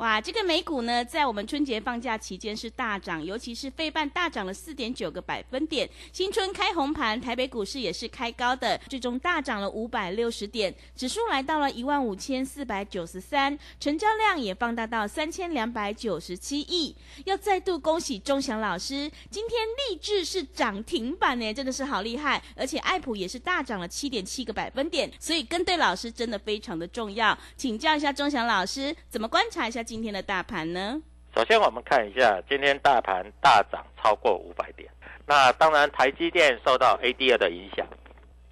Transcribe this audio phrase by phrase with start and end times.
[0.00, 5.86] 哇，这个美股呢，在我们春节放假期间是大涨，尤其是费半大涨了四点九个百分点。
[6.10, 16.96] 新春开红盘，台北股市也是开高的，最终大涨了五百六十点，指数来到了一万五千四百九十三，成交量也放大到三千两百九十七亿。
[17.26, 22.42] 要再度恭喜钟祥老师，今天立志是涨停板呢，真的是好厉害！
[22.56, 27.36] 而且爱普也是大涨了七点七个百分点，所以跟对老师真的非常的重要。
[27.54, 29.84] 请教一下钟祥老师，怎么观察一下？
[29.90, 31.02] 今天的大盘呢？
[31.34, 34.88] 首先，我们看一下今天大盘大涨超过五百点。
[35.26, 37.84] 那当然，台积电受到 ADR 的影响，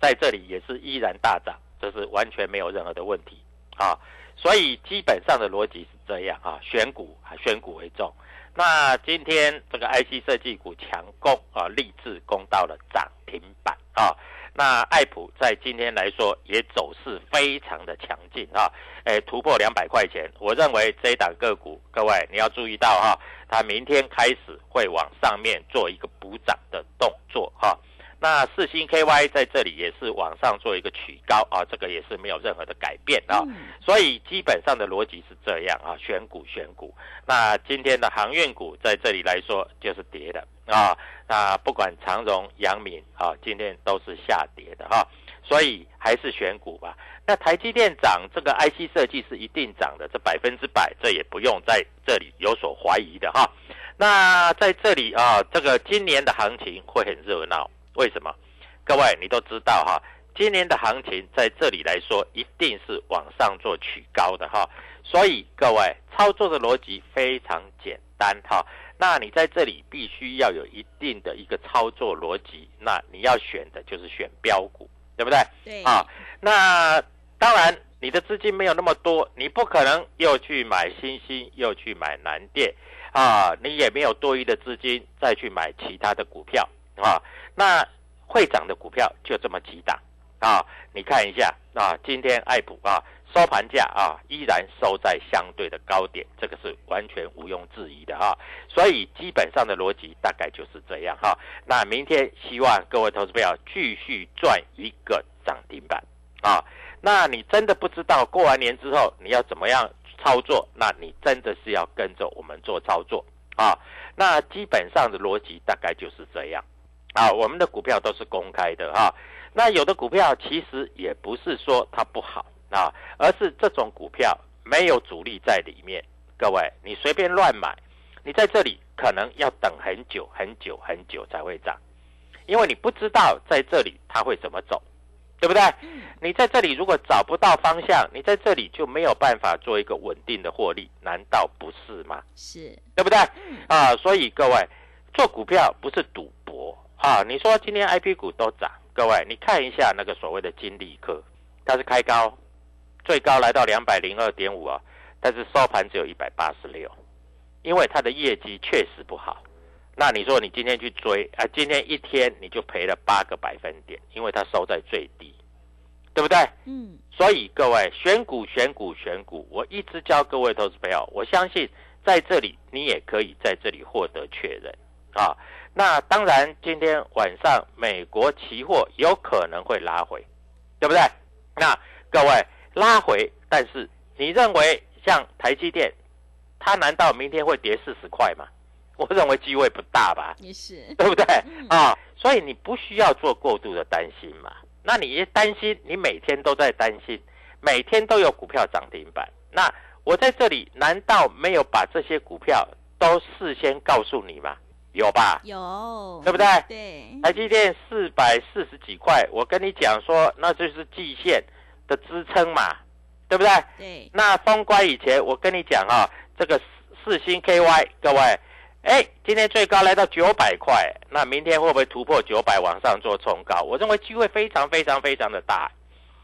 [0.00, 3.40] 在这里也是依然大涨，这是完全没有任何的问题
[3.76, 3.96] 啊。
[4.34, 8.12] 所以基本上的逻辑是这样啊，选股啊，选股为重。
[8.56, 14.10] 那今天这个 IC 设计股强攻啊，立志攻到了涨停板啊。
[14.58, 18.68] 那艾普在今天来说也走势非常的强劲啊，
[19.04, 23.16] 诶突破两百块钱，我认为这一档个股，各位你要注意到哈，
[23.48, 27.78] 它明天开始会往上面做一个补涨的动作哈。
[28.20, 33.44] 那四星 KY 在这里也是往上做一个取高啊，这个也是没有任何的改变啊，
[33.80, 36.92] 所以基本上的逻辑是这样啊，选股选股。
[37.26, 45.06] 那今天的航运股在这里来说就是跌的啊，那不管长荣、阳明啊，今天都是下跌的哈，
[45.44, 46.96] 所以还是选股吧。
[47.24, 53.48] 那台积电涨，这个 IC 设计是一定涨的，这百分之百，这也不用在这里有所怀疑的哈。
[53.96, 57.70] 那在这里啊，这个今年的行情会很热闹。
[57.98, 58.32] 为什么？
[58.84, 60.00] 各位，你都知道哈，
[60.36, 64.64] 今年的行情在这里来说，一定是往上做取高的哈。
[65.02, 68.64] 所以各位操作的逻辑非常简单哈。
[68.96, 75.38] 那你在这里必须要有一定的一个操作逻辑，那你要选的就是选标股，对不对？
[75.64, 75.82] 对。
[75.82, 76.06] 啊，
[76.40, 77.02] 那
[77.36, 82.72] 当然你的资金没有那么多，你不可能又去买新兴，又去买南电
[83.12, 87.20] 啊，你也没有多余的资金再去买其他的股票啊。
[87.58, 87.84] 那
[88.24, 89.98] 会涨的股票就这么几档
[90.38, 90.64] 啊，
[90.94, 93.02] 你看一下啊，今天爱普啊
[93.34, 98.38] 收盘价啊依然收在相对的高点，这个是完全毋庸置疑的哈。
[98.68, 101.36] 所以基本上的逻辑大概就是这样哈。
[101.66, 106.00] 那明天希望各位投资友继续赚一个涨停板
[106.42, 106.64] 啊。
[107.00, 109.90] 那你真的不知道过完年之后你要怎么样
[110.22, 110.68] 操作？
[110.74, 113.24] 那你真的是要跟着我们做操作
[113.56, 113.76] 啊。
[114.14, 116.64] 那基本上的逻辑大概就是这样。
[117.14, 119.14] 啊，我们的股票都是公开的哈。
[119.52, 126.04] 那有的股票其实也不是说它不好啊，而是这种股票没有主力在里面。
[126.36, 127.76] 各位，你随便乱买，
[128.22, 131.76] 你在这里可能要等很久很久很久才会涨，
[132.46, 134.80] 因为你不知道在这里它会怎么走，
[135.40, 135.60] 对不对？
[136.20, 142.22] 你在这里如果找不到方向，你在这里就没有办法做一个稳定的获利，难道不是吗？
[142.36, 143.18] 是，对不对？
[143.66, 144.68] 啊，所以各位
[145.14, 146.32] 做股票不是赌
[146.98, 147.08] 博。
[147.08, 151.22] 啊，你说今天 I P 股都涨，各位你看一下那个所谓的金利科，
[151.64, 152.36] 它是开高，
[153.04, 154.80] 最高来到两百零二点五啊，
[155.20, 156.90] 但是收盘只有一百八十六，
[157.62, 159.42] 因为它的业绩确实不好。
[159.96, 165.34] 那你说你今天去追啊，今天一天你就赔了八个百分点，因为它收在最低，
[166.14, 166.38] 对不对？
[166.66, 166.98] 嗯。
[167.10, 171.68] 所以各位选股选股选股，我一直教各位投资朋友，我相信
[172.04, 174.72] 在这里你也可以在这里获得确认
[175.14, 175.36] 啊。
[175.78, 180.20] 那当然，今天晚上美国期货有可能会拉回，
[180.80, 181.00] 对不对？
[181.54, 181.72] 那
[182.10, 182.44] 各位
[182.74, 185.94] 拉回，但是你认为像台积电
[186.58, 188.44] 它难道明天会跌四十块吗？
[188.98, 191.24] 我认为机会不大吧，也是，对不对
[191.68, 191.96] 啊？
[192.16, 194.52] 所以你不需要做过度的担心嘛。
[194.82, 197.22] 那你一担心，你每天都在担心，
[197.60, 199.32] 每天都有股票涨停板。
[199.52, 199.72] 那
[200.02, 202.66] 我在这里难道没有把这些股票
[202.98, 204.56] 都事先告诉你吗？
[204.92, 205.40] 有吧？
[205.44, 206.46] 有，对不对？
[206.66, 211.44] 对，台积电四百四十几块，我跟你讲说，那就是季线
[211.86, 212.74] 的支撑嘛，
[213.28, 213.50] 对不对？
[213.76, 216.08] 对，那封关以前，我跟你讲啊，
[216.38, 216.60] 这个
[217.04, 218.18] 四星 KY，各位，
[218.82, 223.60] 哎，今天最高来到九百块，那明天会不会突破九百往上做冲高？
[223.62, 225.70] 我认为机会非常非常非常的大，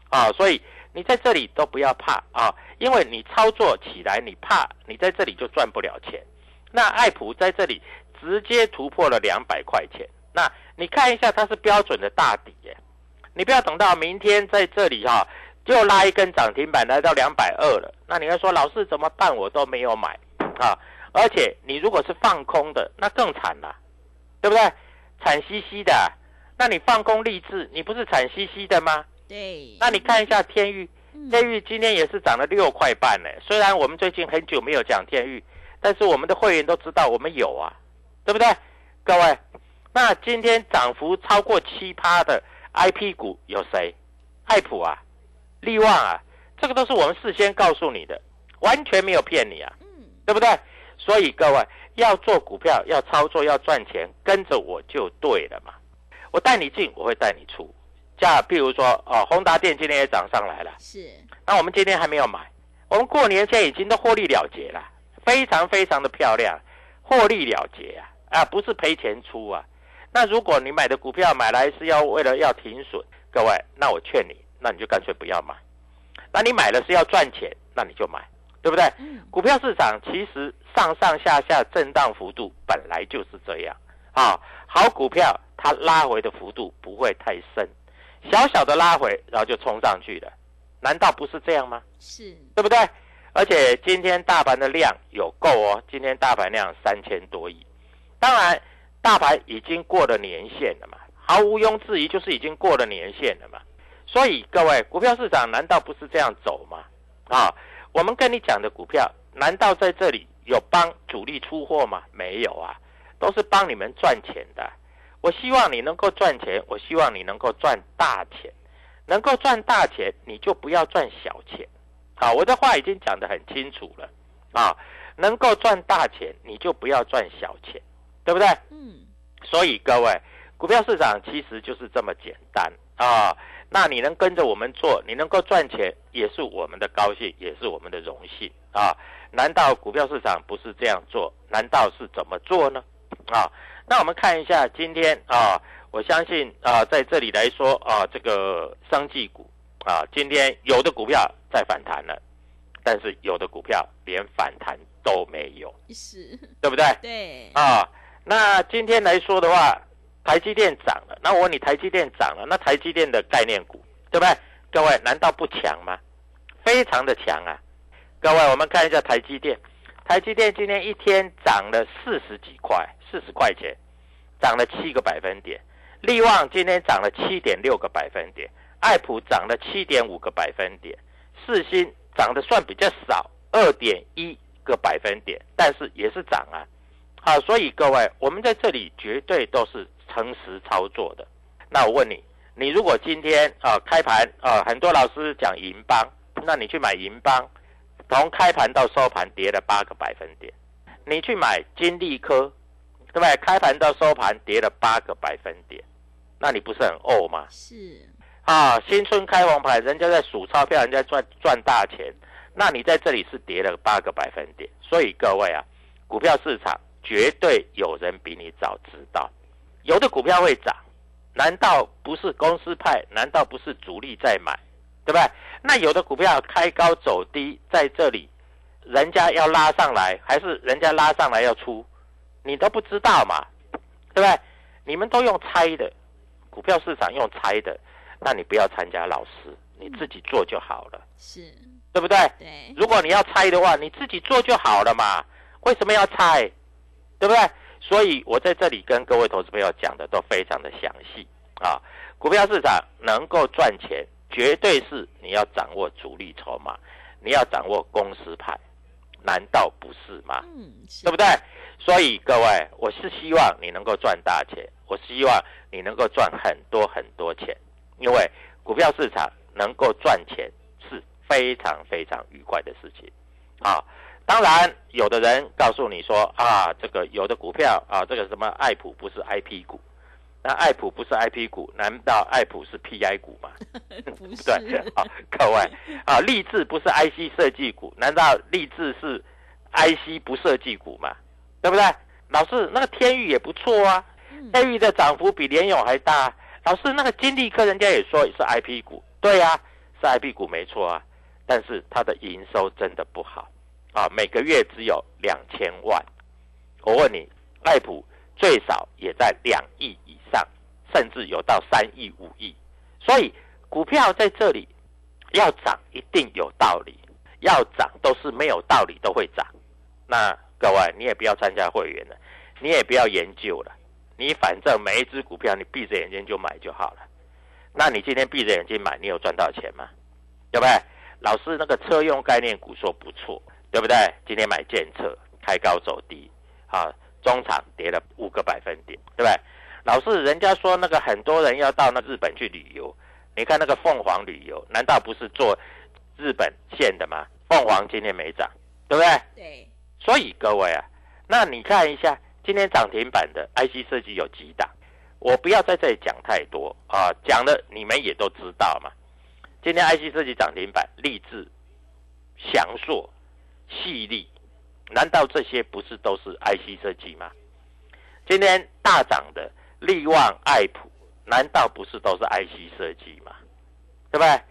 [0.09, 0.59] 啊，所以
[0.91, 6.21] 你在这里都不要怕啊，因为你操作起来你怕，你在这里就赚不了钱。
[6.71, 7.81] 那爱普在这里。
[8.21, 12.75] 直接突破了两百块钱，那你看一下，它是标准的大底耶。
[13.33, 15.27] 你不要等到明天在这里哈，
[15.65, 17.93] 又拉一根涨停板来到两百二了。
[18.07, 19.35] 那你要说老师怎么办？
[19.35, 20.17] 我都没有买
[20.59, 20.77] 啊！
[21.11, 23.75] 而且你如果是放空的，那更惨了，
[24.41, 24.71] 对不对？
[25.23, 26.11] 惨兮兮的。
[26.57, 29.03] 那你放空励志，你不是惨兮兮的吗？
[29.27, 29.75] 对。
[29.79, 30.89] 那你看一下天域，
[31.29, 33.29] 天域今天也是涨了六块半呢。
[33.41, 35.43] 虽然我们最近很久没有讲天域，
[35.81, 37.73] 但是我们的会员都知道我们有啊。
[38.25, 38.47] 对不对，
[39.03, 39.37] 各位？
[39.93, 42.43] 那今天涨幅超过七趴的
[42.73, 43.95] I P 股有谁？
[44.45, 44.97] 爱普啊，
[45.61, 46.21] 利旺啊，
[46.59, 48.19] 这个都是我们事先告诉你的，
[48.59, 49.71] 完全没有骗你啊，
[50.25, 50.49] 对不对？
[50.97, 55.73] 所以各位要做股票，要操作，要赚钱，跟着我就对了嘛。
[56.31, 57.73] 我带你进，我会带你出。
[58.19, 61.09] 像譬如说，哦，宏达电今天也涨上来了，是。
[61.45, 62.39] 那我们今天还没有买，
[62.89, 64.83] 我们过年前已经都获利了结了，
[65.25, 66.59] 非常非常的漂亮，
[67.01, 68.07] 获利了结啊。
[68.29, 69.63] 啊，不是赔钱出啊！
[70.11, 75.53] 那如果你买的股票买来是要为了要停损，各位，那我劝你，那你就干脆不要买。
[76.31, 78.25] 那你买了是要赚钱，那你就买，
[78.61, 78.83] 对不对？
[79.29, 83.75] 股票市场其实上上下下震荡幅度本来就是这样
[84.13, 84.39] 啊。
[84.67, 87.67] 好股票它拉回的幅度不会太深，
[88.31, 90.31] 小小的拉回然后就冲上去了，
[90.81, 91.81] 难道不是这样吗？
[91.99, 92.77] 是，对不对？
[93.33, 97.64] 而且今天大盘的量有够哦，今天大盘量三千多亿。
[98.25, 98.59] 当然，
[99.03, 103.61] 大盘已经过了年限了嘛，毫无庸置疑就是已经过了年限了嘛。
[104.07, 106.79] 所以各位，股票市场难道不是这样走吗？
[107.29, 107.53] 啊，
[107.91, 112.01] 我们跟你讲的股票，难道在这里有帮主力出货吗？
[112.11, 112.75] 没有啊，
[113.19, 114.67] 都是帮你们赚钱的。
[115.21, 118.51] 我希望你能够赚钱，我希望你能够赚大钱，
[119.05, 121.67] 能够赚大钱，你就不要赚小钱。
[122.15, 124.09] 好，我的话已经讲得很清楚了
[124.53, 124.75] 啊，
[125.15, 127.79] 能够赚大钱，你就不要赚小钱。
[128.25, 128.47] 对不对？
[128.71, 129.05] 嗯，
[129.43, 130.19] 所以各位，
[130.57, 133.31] 股票市场其实就是这么简单啊。
[133.69, 138.95] 那你能跟着我们做，你能够赚钱，也是我们的高兴，也是我们的荣幸啊。
[139.31, 141.31] 难道股票市场不是这样做？
[141.49, 142.83] 难道是怎么做呢？
[143.27, 143.51] 啊，
[143.87, 145.61] 那我们看一下今天啊，
[145.91, 149.49] 我相信啊，在这里来说啊，这个生技股
[149.85, 152.21] 啊，今天有的股票在反弹了，
[152.83, 156.85] 但是有的股票连反弹都没有，是，对不对？
[157.01, 157.87] 对，啊。
[158.27, 159.79] 那今天来说的话，
[160.23, 161.15] 台积电涨了。
[161.21, 164.35] 那我问你，台积电涨了，那台积电的概念股，对不对？
[164.71, 165.95] 各位，难道不强吗？
[166.65, 167.55] 非常的强啊！
[168.19, 169.55] 各位，我们看一下台积电。
[170.05, 173.77] 台积电今天一天涨了四十几块，四十块钱，
[174.41, 175.61] 涨了七个百分点。
[176.01, 180.97] 利旺今天涨了七点六个百分点，爱普涨了七点五个百分点，
[181.45, 186.65] 四星涨的算比较少，二点一个百分点，但是也是涨啊。
[187.25, 191.25] 好，所以各位，我们在这里绝对都是诚实操作的。
[191.71, 196.07] 那我问你，你如果今天啊开盘啊，很多老师讲银邦，
[196.43, 197.49] 那你去买银邦，
[198.11, 200.53] 从开盘到收盘跌了八个百分点。
[201.03, 202.41] 你去买金利科，
[203.11, 203.35] 对不对？
[203.37, 205.83] 开盘到收盘跌了八个百分点，
[206.37, 207.47] 那你不是很呕吗？
[207.49, 208.07] 是。
[208.43, 212.13] 啊，新春开红盘，人家在数钞票，人家赚赚大钱，
[212.53, 214.69] 那你在这里是跌了八个百分点。
[214.79, 215.65] 所以各位啊，
[216.07, 216.79] 股票市场。
[217.05, 219.29] 绝对有人比你早知道，
[219.83, 220.75] 有的股票会涨，
[221.33, 223.01] 难道不是公司派？
[223.11, 224.51] 难道不是主力在买，
[225.05, 225.21] 对不对？
[225.61, 228.27] 那有的股票开高走低，在这里，
[228.81, 231.85] 人家要拉上来，还是人家拉上来要出，
[232.43, 233.45] 你都不知道嘛，
[234.13, 234.39] 对不对？
[234.83, 235.91] 你们都用猜的，
[236.49, 237.79] 股票市场用猜的，
[238.19, 241.53] 那你不要参加老师，你自己做就好了，是
[241.93, 242.17] 对不对？
[242.39, 242.73] 对。
[242.75, 245.23] 如果你要猜的话，你自己做就好了嘛，
[245.61, 246.49] 为什么要猜？
[247.25, 247.49] 对不对？
[247.81, 251.81] 所以我在这里跟各位投资朋友讲的都非常的详细啊。
[252.19, 256.77] 股票市场能够赚钱，绝对是你要掌握主力筹码，
[257.19, 258.55] 你要掌握公司派，
[259.23, 260.43] 难道不是吗？
[260.55, 260.71] 嗯，
[261.03, 261.25] 对不对？
[261.79, 267.55] 所以各位，我是希望你能够赚大钱，我希望你能够赚很多很多钱，
[267.97, 268.29] 因为
[268.63, 270.51] 股票市场能够赚钱
[270.87, 273.11] 是非常非常愉快的事情
[273.59, 273.83] 啊。
[274.25, 279.79] 当然，有的人告诉你说啊，这个有的股票啊，这个什么爱普不是 I P 股，
[280.41, 283.51] 那爱普不是 I P 股，难道爱普是 P I 股吗？
[284.17, 285.71] 不是对，好，各位
[286.05, 289.23] 啊，立志不是 I C 设计股，难道立志是
[289.71, 291.15] I C 不设计股吗？
[291.61, 291.83] 对不对？
[292.29, 296.33] 老师，那个天宇也不错啊，嗯天宇的涨幅比联勇还大。
[296.63, 299.59] 老师，那个金利科人家也说是 I P 股，对呀、
[300.01, 301.03] 是 I P 股没错啊，
[301.45, 303.47] 但是它的营收真的不好
[303.95, 306.05] 啊，每个月只有两千万。
[306.83, 307.27] 我问你，
[307.63, 310.45] 爱普最少也在两亿以上，
[310.93, 312.53] 甚至有到三亿、五亿。
[312.99, 313.33] 所以
[313.69, 314.67] 股票在这里
[315.31, 316.93] 要涨一定有道理，
[317.39, 319.47] 要涨都是没有道理都会涨。
[320.05, 322.17] 那各位你也不要参加会员了，
[322.59, 323.71] 你也不要研究了，
[324.17, 327.07] 你反正每一只股票你闭着眼睛就买就好了。
[327.73, 329.87] 那你今天闭着眼睛买，你有赚到钱吗？
[330.51, 330.69] 对不对？
[331.21, 333.41] 老师那个车用概念股说不错，
[333.75, 333.97] 对不对？
[334.25, 336.31] 今天买建策开高走低，
[336.67, 336.89] 啊，
[337.21, 339.37] 中场跌了五个百分点，对不对？
[339.83, 342.95] 老师，人家说那个很多人要到那日本去旅游，
[343.35, 345.59] 你看那个凤凰旅游，难道不是做
[346.15, 347.27] 日本线的吗？
[347.49, 348.49] 凤凰今天没涨，
[348.87, 349.21] 对不对？
[349.35, 350.81] 对，所以各位啊，
[351.27, 354.69] 那你看一下今天涨停板的 IC 设计有几档？
[355.19, 358.89] 我不要在这里讲太多啊，讲了你们也都知道嘛。
[359.61, 361.45] 今天 IC 设计涨停板，立志、
[362.37, 363.09] 翔硕、
[363.69, 364.27] 细粒，
[364.89, 367.31] 难道这些不是都是 IC 设计吗？
[368.27, 370.89] 今天大涨的力旺、爱普，
[371.25, 373.35] 难道不是都是 IC 设计吗？
[374.11, 374.41] 对不对？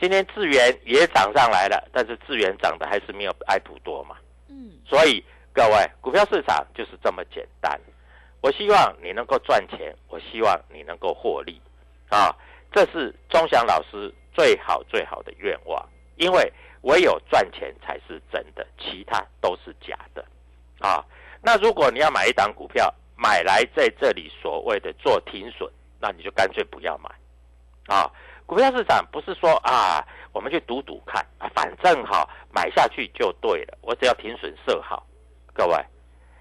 [0.00, 4.16] 今天智源也涨上来了，但是智源涨的还是没有爱普多嘛。
[4.48, 7.80] 嗯，所以各位，股票市场就是这么简单。
[8.40, 11.60] 我希望你能够赚钱，我希望你能够获利，
[12.08, 12.34] 啊，
[12.72, 15.88] 这是钟祥老师最好最好的愿望。
[16.16, 20.24] 因为唯有赚钱才是真的，其他都是假的，
[20.78, 21.04] 啊。
[21.42, 25.68] 那如果你要买一档股票，买来在这里所谓的做停损，
[26.00, 27.10] 那你就干脆不要买，
[27.86, 28.10] 啊。
[28.44, 31.24] 股票市场不是说啊，我们去赌赌看，
[31.54, 35.06] 反正哈买下去就对了，我只要停损设好。
[35.54, 35.76] 各位，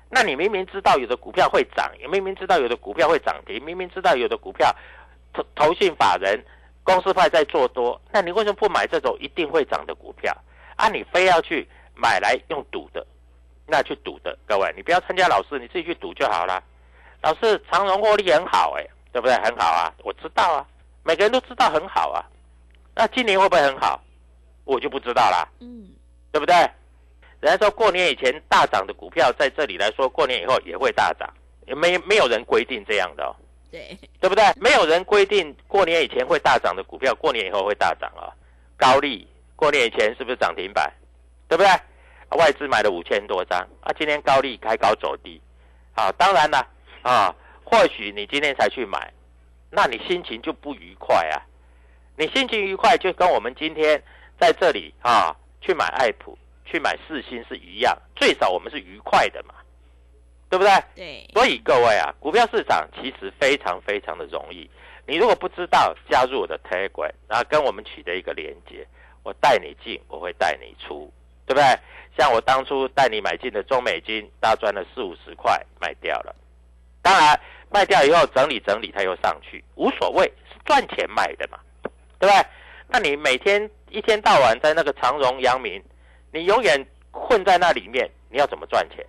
[0.10, 4.76] 那你明明知道有的股票会涨，也明明知道有的股票会涨停，明明知道有的股票
[5.32, 6.44] 投投信法人
[6.84, 10.36] 公司派在做多，那你为什么不买这种一定会涨的股票
[10.76, 10.90] 啊？
[10.90, 13.06] 你非要去买来用赌的，
[13.68, 16.64] 那去赌的，各位，你不要参加老师，你自己去赌就好了。
[17.22, 19.36] 老师长荣获利很好、哎，对不对？
[19.44, 20.66] 很好啊，我知道啊，
[21.04, 22.26] 每个人都知道很好啊。
[22.96, 24.02] 那今年会不会很好？
[24.64, 25.90] 我就不知道啦，嗯，
[26.32, 26.56] 对不对？
[27.40, 31.28] 人家说过年以前大涨的股票，在这里来说，过年以后也会大涨，
[31.66, 33.36] 也没没有人规定这样的哦，
[33.72, 34.44] 对，对不对？
[34.58, 38.30] 没有人规定过年以前会大涨的股票，过年以后会大涨啊、
[38.78, 39.26] 高利
[39.56, 40.92] 过年以前是不是涨停板？
[41.48, 41.72] 对不对？
[42.38, 45.42] 外资买了五千多张啊，今天高利开高走低，
[45.96, 46.66] 啊，当然了
[47.02, 49.12] 啊，或许你今天才去买，
[49.70, 51.42] 那你心情就不愉快啊。
[52.18, 54.02] 你心情愉快，就跟我们今天
[54.40, 59.56] 在这里啊去买爱普、去买四星是一样，最少我们是愉快的嘛，
[60.52, 60.72] 对不对？
[60.94, 64.70] 对，所以各位啊，股票市场其实非常非常的容易。
[65.08, 68.86] 你如果不知道，加入我的 Telegram，然后跟我们取得一个连接，
[69.24, 71.10] 我带你进，我会带你出，
[71.46, 71.64] 对不对？
[72.18, 76.36] 像我当初带你买进的中美金，大赚了四五十块，卖掉了。
[77.02, 77.40] 当然，
[77.70, 81.58] 卖掉以后整理整理，它又上去，无所谓，是赚钱买的嘛，
[82.20, 82.46] 对不对？
[82.90, 85.82] 那你每天一天到晚在那个长荣、阳明，
[86.34, 89.06] 你永远混在那里面，你要怎么赚钱？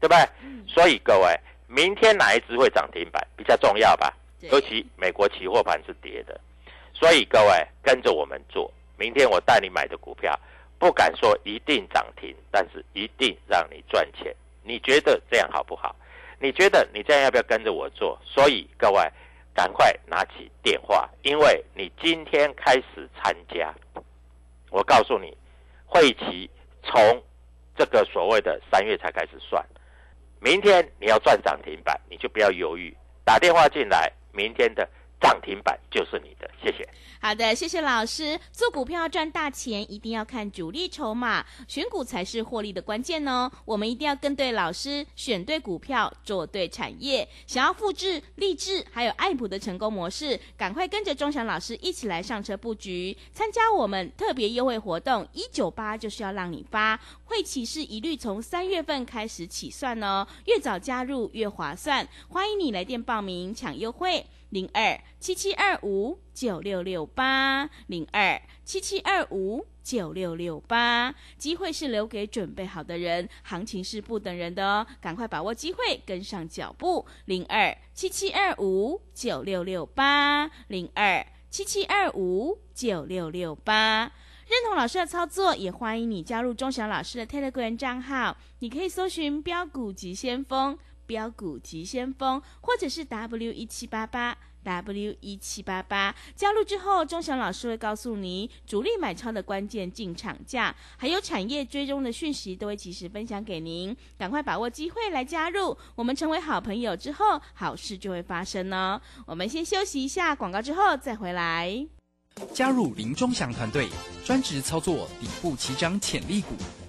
[0.00, 0.18] 对不对？
[0.42, 4.14] 嗯，所以各位，明天哪一只会涨停板比较重要吧？
[4.40, 6.38] 尤其美国期货盘是跌的，
[6.92, 8.72] 所以各位跟着我们做。
[8.98, 10.38] 明天我带你买的股票，
[10.78, 14.34] 不敢说一定涨停，但是一定让你赚钱。
[14.62, 15.94] 你觉得这样好不好？
[16.38, 18.18] 你觉得你这样要不要跟着我做？
[18.24, 19.00] 所以各位，
[19.54, 23.74] 赶快拿起电话，因为你今天开始参加，
[24.70, 25.36] 我告诉你，
[25.86, 26.48] 会期
[26.82, 27.22] 从
[27.76, 29.64] 这个所谓的三月才开始算。
[30.40, 34.88] 明天你要赚涨停板，你就不要犹豫，打电话进来，明天的
[35.20, 36.88] 涨停板就是你的，谢谢。
[37.18, 38.38] 好的，谢谢老师。
[38.52, 43.50] 做股票赚大钱，一定要看主力筹码，选股才是获利的关键哦。
[43.64, 47.26] 我们一定要跟对老师，选对股票，做对产业。
[47.46, 57.00] 想要复制励志还有爱普的成功模式，赶快跟着钟祥老师一起来上车布局，参加我们特别优惠活动，一九八就是要让你发。
[57.24, 62.06] 会期是一律从三月份开始起算哦，越早加入越划算。
[62.28, 64.24] 欢迎你来电报名抢优惠。
[64.50, 77.04] 零二七七二五九六六八，零二七七二五九六六八，机会是留给准备好的人，行情是不等人的哦，赶快把握机会，跟上脚步。
[77.24, 84.12] 零二七七二五九六六八，零二七七二五九六六八，
[84.46, 90.78] 认同老师的操作，也欢迎你加入钟祥老师的 Telegram 账号，你可以搜寻标股急先锋。
[91.06, 103.96] 标股急先锋，或者是 W 一七八八 W 一七八八，加入之后，钟祥老师会告诉你主力买超的关键进场价，还有产业追踪的讯息，都会及时分享给您。
[104.18, 109.00] 赶快把握机会来加入，我们成为好朋友之后，好事就会发生哦。
[109.24, 111.86] 我们先休息一下广告，之后再回来。
[112.52, 113.88] 加入林钟祥团队，
[114.24, 116.56] 专职操作底部起涨潜力股。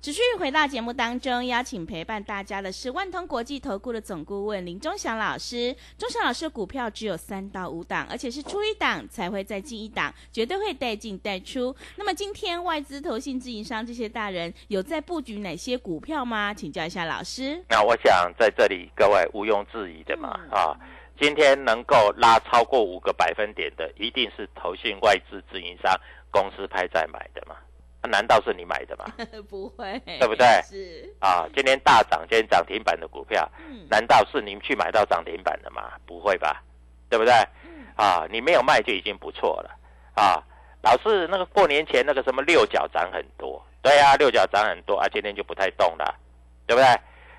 [0.00, 5.74] 持续回到节目当中，邀请陪伴大家的是万通国际投顾的总顾问林忠祥老师。
[5.98, 11.74] 忠祥老师的股票只有三到五档，而且是出一档才会再进一档，绝对会带进带出。
[11.96, 16.54] 那么今天外资、投信、自营商这些大人有在布局哪些股票吗？
[16.54, 17.60] 请教一下老师。
[17.68, 20.78] 那我想在这里各位毋庸置疑的嘛，啊，
[21.20, 25.92] 今天能够拉超过五个百分点的，一定是投信、外资、自营商
[26.30, 27.56] 公司派在买的嘛。
[28.02, 29.04] 难道是你买的吗？
[29.50, 30.46] 不会，对不对？
[30.62, 33.48] 是啊，今天大涨，今天涨停板的股票，
[33.90, 35.92] 难道是您去买到涨停板的吗？
[36.06, 36.62] 不会吧，
[37.08, 37.32] 对不对？
[37.96, 39.70] 啊，你没有卖就已经不错了
[40.14, 40.42] 啊。
[40.80, 46.14] 老是那个过年前那个什么六角涨很多，对啊，六角涨很多啊，今天就不太动了，
[46.66, 46.86] 对不对？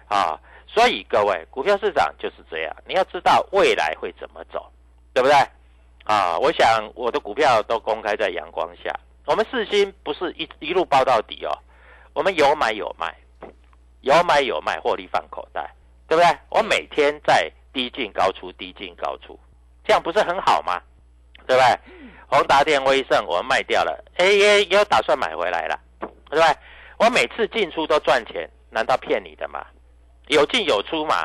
[0.09, 4.69] 啊，所以各位，股票市场就是这样，你要知道未来会怎么走，
[5.13, 5.35] 对不对？
[6.03, 8.93] 啊，我想我的股票都公开在阳光下。
[9.29, 11.55] 我们四星不是一一路包到底哦，
[12.13, 13.15] 我们有买有卖，
[14.01, 15.71] 有买有卖，获利放口袋，
[16.07, 16.35] 对不对？
[16.49, 19.39] 我每天在低进高出，低进高出，
[19.85, 20.81] 这样不是很好吗？
[21.45, 21.79] 对不对？
[22.27, 26.45] 宏达电、威盛我们卖掉了，哎也也有打算买回来了，对不对？
[26.97, 29.63] 我每次进出都赚钱，难道骗你的吗？
[30.29, 31.23] 有进有出嘛，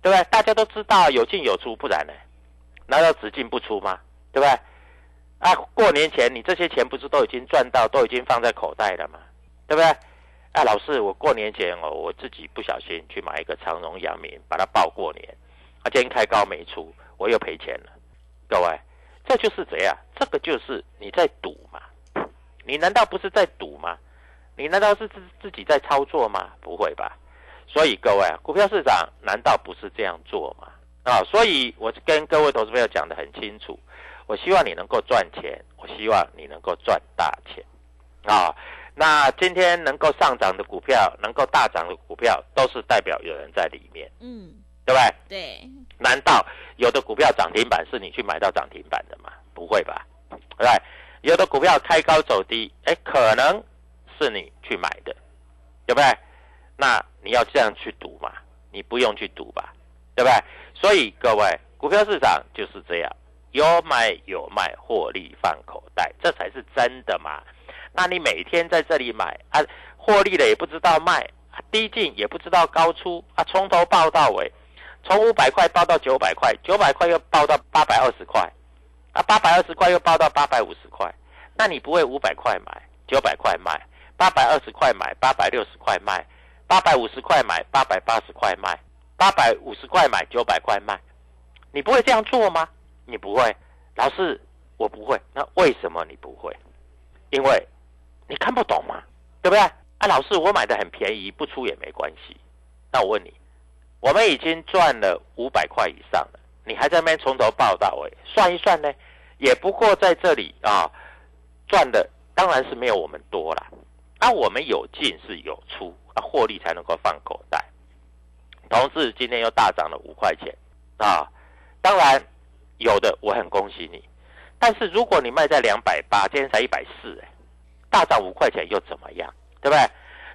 [0.00, 0.22] 对不对？
[0.30, 2.12] 大家都知道有进有出，不然呢？
[2.86, 3.98] 难道只进不出吗？
[4.30, 4.56] 对不对？
[5.44, 9.18] 啊，过年前你这些钱不是都已经赚到，都已经放在口袋了吗？
[9.68, 9.84] 对不对？
[10.52, 15.36] 啊，老师，我过年前哦，我自己不小心去买一个长荣、阳明，把它报过年，
[15.82, 17.92] 啊，今天开高没出，我又赔钱了。
[18.48, 18.80] 各位，
[19.26, 19.94] 这就是怎样？
[20.18, 21.78] 这个就是你在赌嘛？
[22.64, 23.98] 你难道不是在赌吗？
[24.56, 26.52] 你难道是自自己在操作吗？
[26.62, 27.18] 不会吧？
[27.66, 30.68] 所以各位，股票市场难道不是这样做吗？
[31.02, 33.78] 啊，所以我跟各位投资朋友讲的很清楚。
[34.26, 37.64] 我希望你能够赚钱，我希望你能够赚大钱，
[38.24, 38.54] 啊，
[38.94, 44.52] 那今天能够上涨的股票，能够大涨的股票，都是代表有人在里面，嗯，
[44.86, 45.14] 对不对？
[45.28, 45.70] 对。
[45.98, 46.44] 难道
[46.76, 49.30] 有的股票涨停板是你去买到涨停板的吗？
[49.54, 50.06] 不会吧？
[50.30, 50.70] 对不对，
[51.22, 53.62] 有的股票开高走低，哎，可能
[54.18, 55.14] 是你去买的，
[55.86, 56.04] 对不对？
[56.76, 58.32] 那你要这样去赌嘛？
[58.72, 59.72] 你不用去赌吧？
[60.16, 60.34] 对不对？
[60.74, 63.16] 所以各位，股票市场就是这样。
[63.54, 67.40] 有买有卖，获利放口袋，这才是真的嘛？
[67.92, 69.62] 那你每天在这里买啊，
[69.96, 71.24] 获利了也不知道卖，
[71.70, 74.50] 低进也不知道高出啊，从头报到尾，
[75.04, 78.42] 从五百块报到九百块，九百块又报到八百二十块，
[79.12, 81.08] 啊，八百二十块又报到八百五十块，
[81.56, 83.80] 那你不会五百块买，九百块卖，
[84.16, 86.26] 八百二十块买，八百六十块卖，
[86.66, 88.76] 八百五十块买，八百八十块卖，
[89.16, 90.98] 八百五十块买，九百块卖，
[91.70, 92.68] 你不会这样做吗？
[93.06, 93.54] 你不会，
[93.96, 94.40] 老师，
[94.76, 95.20] 我不会。
[95.34, 96.54] 那为什么你不会？
[97.30, 97.66] 因为
[98.28, 99.02] 你看不懂嘛，
[99.42, 99.60] 对不对？
[99.60, 102.36] 啊，老师，我买的很便宜，不出也没关系。
[102.92, 103.32] 那我问你，
[104.00, 108.92] 我们已经赚了五百块以上了，你还在那边从头报到尾，算一算呢，
[109.38, 110.90] 也不过在这里啊，
[111.66, 113.66] 赚的当然是没有我们多啦。
[114.18, 117.64] 啊，我们有进是有出啊，获利才能够放口袋。
[118.70, 120.56] 同志今天又大涨了五块钱
[120.96, 121.28] 啊，
[121.82, 122.22] 当然
[122.78, 124.02] 有的我很恭喜你，
[124.58, 127.28] 但是如果你卖在两百八，今天才一百四，哎，
[127.90, 129.32] 大涨五块钱又怎么样？
[129.60, 129.80] 对不对？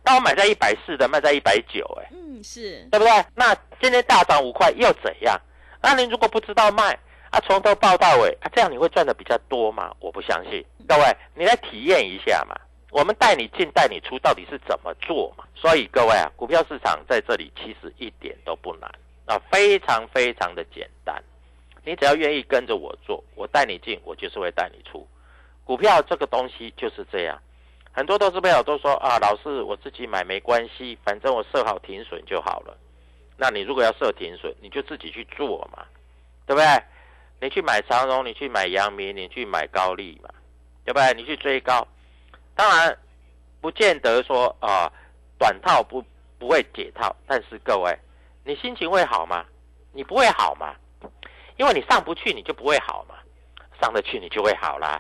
[0.03, 3.25] 那我买在一百四的，卖在一百九，哎，嗯，是对不对？
[3.35, 5.39] 那今天大涨五块又怎样？
[5.81, 6.97] 那您如果不知道卖
[7.31, 9.93] 啊，从头报到尾啊，这样你会赚的比较多吗？
[9.99, 10.65] 我不相信。
[10.87, 11.03] 各位，
[11.35, 12.55] 你来体验一下嘛。
[12.91, 15.43] 我们带你进带你出，到底是怎么做嘛？
[15.53, 18.89] 所以各位啊，股票市场在这里其实一点都不难
[19.25, 21.21] 啊，非常非常的简单。
[21.83, 25.07] 你只要愿意跟着我做，我带你进，我就是会带你出。
[25.63, 27.39] 股票这个东西就是这样。
[27.91, 32.77] 很多投资朋友都说啊，老师我自己买没关系，反正我设好停损就好了。
[33.37, 35.85] 那你如果要设停损，你就自己去做嘛，
[36.45, 36.65] 对不对？
[37.41, 40.29] 你去买长荣，你去买阳明，你去买高利嘛，
[40.83, 41.13] 对不对？
[41.13, 41.87] 你去追高。
[42.53, 42.97] 当然，
[43.61, 44.91] 不见得说啊，
[45.37, 46.03] 短套不
[46.37, 47.97] 不会解套，但是各位，
[48.43, 49.45] 你心情会好吗？
[49.93, 50.75] 你不会好吗？
[51.59, 53.15] 因为你上不去，你就不会好嘛，
[53.81, 54.99] 上得去你就会好啦，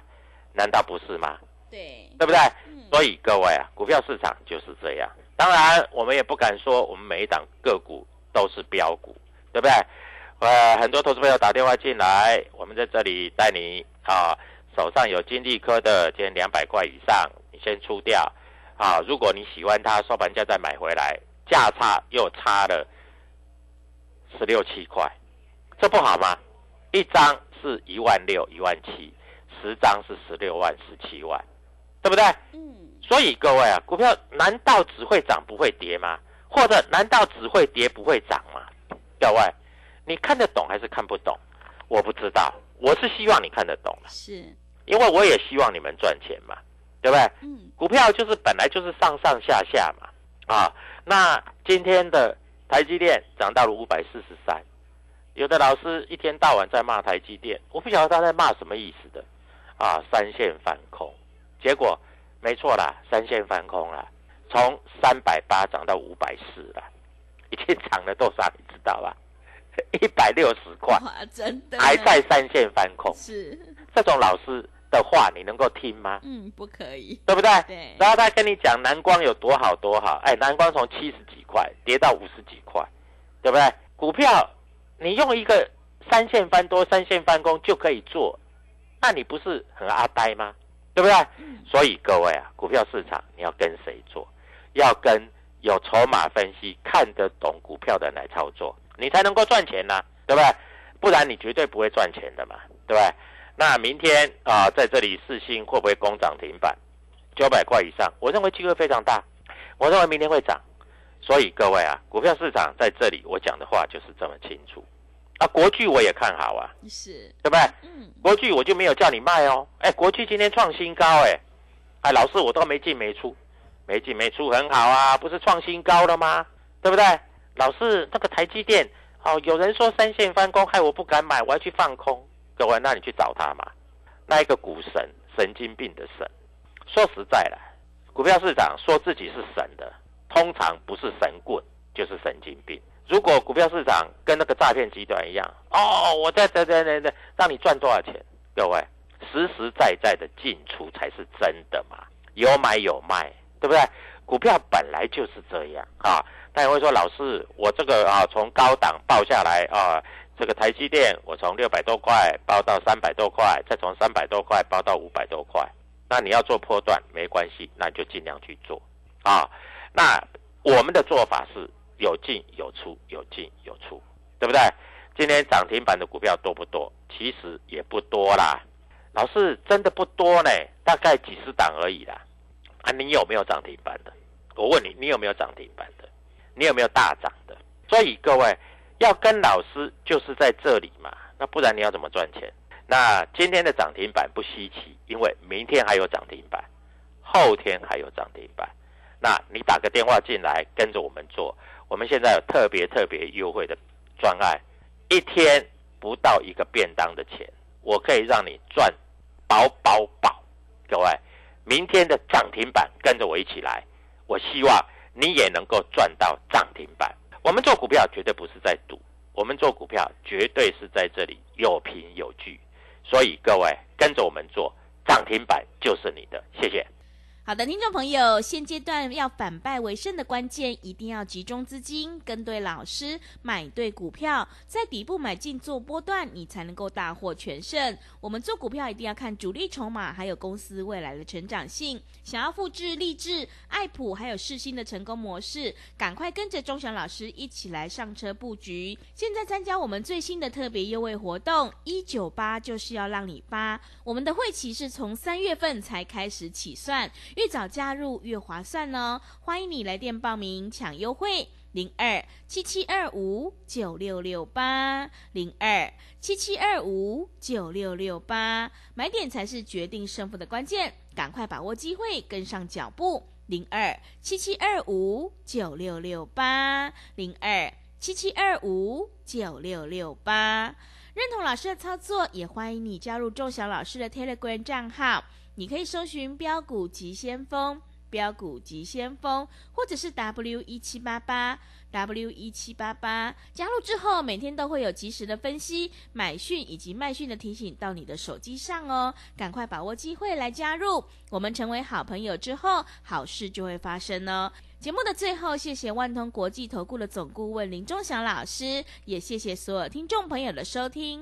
[0.53, 1.37] 难道不是吗？
[1.71, 2.37] 对，对不对？
[2.91, 5.09] 所以各位啊，股票市场就是这样。
[5.37, 9.15] 当然，我们也不敢说我们每一档个股都是标股，
[9.53, 9.71] 对不对？
[10.39, 14.37] 呃，很多投资朋友打电话进来，我们在这里带你啊，
[14.75, 17.29] 手上有金利科的，今天两百块以上。
[17.51, 18.21] 你先出掉，
[18.77, 18.99] 啊！
[19.07, 21.19] 如果你喜欢它，收盘价再买回来，
[21.49, 22.87] 价差又差了
[24.37, 25.11] 十六七块，
[25.77, 26.37] 这不好吗？
[26.91, 29.13] 一张是一万六、一万七，
[29.61, 31.43] 十张是十六万、十七万，
[32.01, 32.23] 对不对？
[32.53, 32.75] 嗯。
[33.01, 36.19] 所以各位啊，股票难道只会涨不会跌吗？
[36.47, 38.61] 或者难道只会跌不会涨吗？
[39.19, 39.39] 各位，
[40.05, 41.37] 你看得懂还是看不懂？
[41.87, 46.57] 我不知道，我是希望你看得懂是，因为我也希望你们赚钱嘛。
[47.01, 47.31] 对不对？
[47.43, 50.09] 嗯，股票就是本来就是上上下下嘛，
[50.53, 50.69] 啊，
[51.05, 54.61] 那今天的台积电涨到了五百四十三，
[55.39, 59.23] 有的老师一天到晚在骂台积电，我不晓得他在骂什么意思的，
[59.77, 61.09] 啊，三线反空，
[61.63, 61.97] 结果
[62.41, 64.05] 没错啦，三线反空了，
[64.49, 66.83] 从三百八涨到五百四了，
[67.51, 69.15] 已经涨了多少你知道吧？
[70.01, 70.99] 一百六十块，
[71.33, 73.57] 真的还在三线翻空，是
[73.95, 74.69] 这种老师。
[74.91, 76.19] 的话你能够听吗？
[76.23, 77.49] 嗯，不可以，对不对？
[77.67, 77.95] 对。
[77.99, 82.83] 然后他跟你讲南光有多好多好，哎，南光从七十几块跌到五十几块，
[83.43, 83.71] 对不对？
[83.95, 84.49] 股票
[84.99, 85.69] 你用一个
[86.09, 88.37] 三线翻多、三线翻空就可以做，
[89.01, 90.53] 那你不是很阿呆吗？
[90.93, 91.15] 对不对？
[91.65, 94.27] 所以各位啊，股票市场你要跟谁做？
[94.73, 95.21] 要跟
[95.61, 100.55] 有筹码分析、看得懂股票的来操作，你才能够赚钱呢，对不对？
[100.99, 103.13] 不然你绝对不会赚钱的嘛，对不对？
[103.55, 106.77] 那明天啊，在这里四星会不会攻涨停板？
[107.35, 109.23] 九百块以上，我认为机会非常大。
[109.77, 110.59] 我认为明天会涨，
[111.21, 114.83] 所以各位啊，股票市场在这里，我讲的话就是这么清楚。
[115.39, 117.59] 啊，国巨我也看好啊，是，对不对？
[117.83, 119.65] 嗯，国巨我就没有叫你卖哦。
[119.79, 121.39] 哎，国巨今天创新高，哎，
[122.01, 123.35] 哎，老师我都没进没出，
[123.87, 126.45] 没进没出很好啊，不是创新高了吗？
[126.81, 127.03] 对不对？
[127.55, 128.85] 老师那个台积电，
[129.23, 132.21] 哦，有人说三线翻工，害我不敢买，我要去放空。
[132.57, 133.65] 各位，那你去找他嘛？
[134.27, 136.29] 那一个股神，神经病的神。
[136.85, 137.57] 说实在的，
[138.11, 139.93] 股票市场说自己是神的，
[140.27, 141.63] 通常不是神棍，
[141.95, 142.77] 就是神经病。
[143.09, 148.13] 如果股票市场跟那个诈骗集团一样，哦，我在在在在在，让你赚多少钱？
[148.55, 148.79] 各位，
[149.31, 151.97] 实实在在的进出才是真的嘛，
[152.35, 153.81] 有买有卖，对不对？
[154.25, 156.23] 股票本来就是这样啊。
[156.53, 160.01] 他也会说，老师，我这个啊，从高档报下来啊。
[160.37, 165.69] 这个台积电，我从六百多块包到三百多块，再从三百多块包到五百多块。
[166.07, 168.81] 那你要做波段没关系，那你就尽量去做
[169.21, 169.49] 啊。
[169.91, 170.17] 那
[170.63, 171.69] 我们的做法是
[171.99, 174.01] 有进有出，有进有出，
[174.39, 174.59] 对不对？
[175.15, 176.91] 今天涨停板的股票多不多？
[177.09, 178.59] 其实也不多啦。
[179.13, 180.49] 老师真的不多呢，
[180.83, 182.19] 大概几十档而已啦。
[182.81, 184.11] 啊，你有没有涨停板的？
[184.55, 186.09] 我问你，你有没有涨停板的？
[186.55, 187.55] 你有没有大涨的？
[187.87, 188.57] 所以各位。
[188.99, 192.51] 要跟老师就是在这里嘛，那不然你要怎么赚钱？
[192.85, 196.61] 那今天的涨停板不稀奇，因为明天还有涨停板，
[197.21, 198.69] 后天还有涨停板。
[199.21, 201.57] 那你打个电话进来跟着我们做，
[201.89, 203.75] 我们现在有特别特别优惠的
[204.19, 204.61] 专案，
[205.09, 205.65] 一天
[205.99, 208.93] 不到一个便当的钱，我可以让你赚
[209.47, 210.41] 饱饱饱。
[210.87, 211.09] 各位，
[211.65, 213.83] 明天的涨停板跟着我一起来，
[214.27, 217.13] 我希望你也能够赚到涨停板。
[217.41, 219.01] 我们做股票绝对不是在赌，
[219.33, 222.59] 我们做股票绝对是在这里有凭有据，
[223.03, 224.71] 所以各位跟着我们做，
[225.07, 226.43] 涨停板就是你的。
[226.61, 226.85] 谢谢。
[227.49, 237.97] 好的，听众朋友，现阶段要反败为胜的关键，一定要集中资金，跟对老师，买对股票，在底部买进做波段，你才能够大获全胜。
[238.21, 241.99] 我们做股票一定要看主力筹码，还有公司未来的成长性。
[242.23, 248.95] 想要复制励志、爱普还有世新的成功模式，赶快跟着钟祥老师一起来上车布局。
[249.15, 253.81] 现在参加我们最新的特别优惠活动，一九八就是要让你发。
[254.03, 257.11] 我们的会期是从三月份才开始起算。
[257.39, 259.21] 越早加入越划算哦！
[259.39, 280.75] 欢迎你来电报名抢优惠，零二七七二五九六六八零二七七二五九六六八，买点才是决定胜负的关键，赶快把握机会，跟上脚步，零二七七二五九六六八零二七七二五九六六八。
[281.13, 285.23] 认同老师的操作，也欢迎你加入仲小老师的 Telegram 账号。
[285.59, 291.59] 你可以搜寻标股急先锋、标股急先锋，或者是 W 一七八八
[291.91, 293.35] W 一七八八。
[293.53, 299.13] 加入之后，每天都会有及时的分析、买讯以及卖讯的提醒到你的手机上哦。
[299.35, 304.49] 赶快把握机会来加入，我们成为好朋友之后，好事就会发生哦。
[304.79, 311.21] 节目的最后，谢谢万通国际投顾的总顾问林忠祥老师，也谢谢所有听众朋友的收听。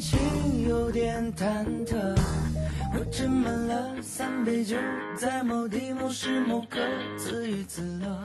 [0.00, 1.96] 心有点忐忑
[2.94, 4.76] 我斟满了三杯酒
[5.16, 6.78] 在某地某时某刻
[7.16, 8.24] 自娱自乐。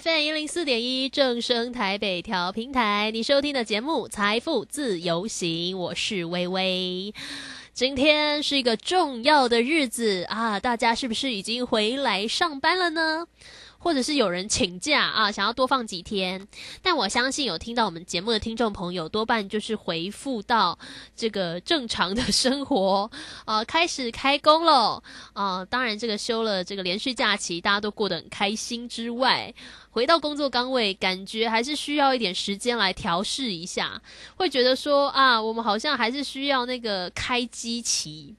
[0.00, 7.12] FM 一零四点一正声台北调平台，你收听的节目《财富自由行》，我是微微。
[7.72, 13.26] 今天是一个重要的日子啊，大家是不是已经回来上班了呢？
[13.80, 16.48] 或者是有人请假啊，想要多放几天，
[16.82, 20.76] 但我相信有听到我们节目的听众朋友，多半就是回复到
[21.14, 23.08] 这个正常的生活，
[23.44, 25.00] 啊， 开始开工了，
[25.32, 29.54] 啊，当然这个休了这个连续假期，大家都过得很开心之外，
[29.98, 34.00] 回到工作岗位，感觉还是需要一点时间来调试一下，
[34.36, 38.32] 会觉得说啊，我们好像还是需要那个开机期，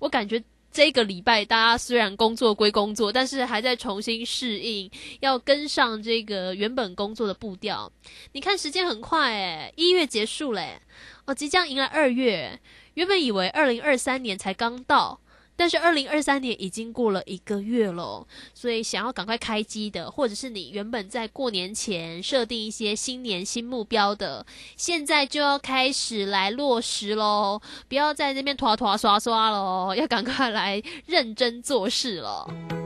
[0.00, 0.42] 我感觉。
[0.72, 4.90] 这个礼拜，大家虽然工作归工作，但是还在重新适应，
[5.20, 7.90] 要跟上这个原本工作的步调。
[8.32, 10.78] 你看时间很快，诶，一月结束嘞，
[11.24, 12.60] 哦，即将迎来二月。
[12.92, 15.18] 原本以为二零二三年才刚到。
[15.56, 24.44] 但是二零二三年已经过了一个月了，所以想要赶快开机的，或者是你原本在过年前设定一些新年新目标的，
[24.76, 27.60] 现在就要开始来落实喽！
[27.88, 32.85] 不要在这边拖拖刷刷喽，要赶快来认真做事了。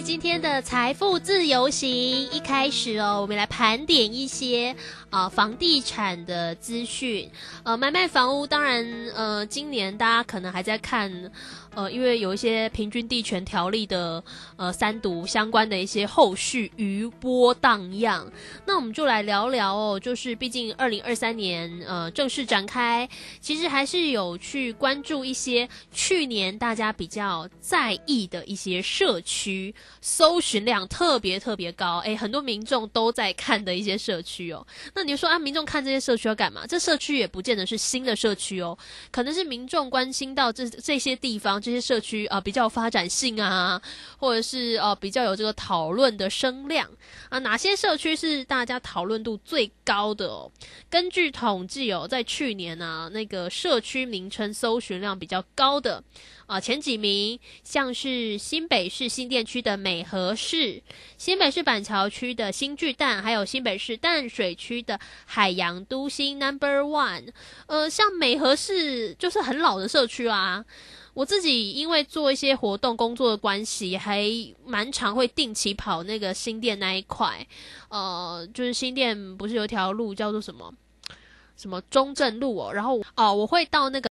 [0.00, 1.90] 今天的财富自由行
[2.30, 4.74] 一开始哦，我们来盘点一些
[5.10, 7.28] 啊房地产的资讯。
[7.64, 11.32] 呃，买卖房屋，当然呃，今年大家可能还在看。
[11.74, 14.22] 呃，因为有一些平均地权条例的
[14.56, 18.26] 呃三读相关的一些后续余波荡漾，
[18.66, 20.00] 那我们就来聊聊哦。
[20.00, 23.08] 就是毕竟二零二三年呃正式展开，
[23.40, 34.66] 其实还是有去关注一些去年大家比较在意的一些社区，搜寻量特别特别高，诶，很多民众都在看的一些社区哦。
[34.94, 36.66] 那你说啊，民众看这些社区要干嘛？
[36.66, 38.76] 这社区也不见得是新的社区哦，
[39.10, 41.57] 可能是民众关心到这这些地方。
[41.60, 43.80] 这些社区啊比较发展性啊，
[44.18, 46.88] 或者是呃比较有这个讨论的声量
[47.28, 50.26] 啊，哪些社区是大家讨论度最高的？
[50.28, 50.50] 哦？
[50.90, 56.02] 根据统计哦，在去年啊，那个社区名称搜寻量比较高的
[56.46, 60.82] 啊前几名，像是新北市新店区的美和市、
[61.16, 67.28] 新北市板桥区的新巨蛋，还有新北市淡水区的海洋都心 Number One。
[67.66, 70.64] 呃，像美和市就是很老的社区啊。
[71.18, 74.24] 我自己因为做一些活动工作的关系，还
[74.64, 77.44] 蛮常会定期跑那个新店那一块。
[77.88, 80.72] 呃，就是新店不是有条路叫做什么
[81.56, 84.06] 什么中正路哦，然后哦，我会到那个。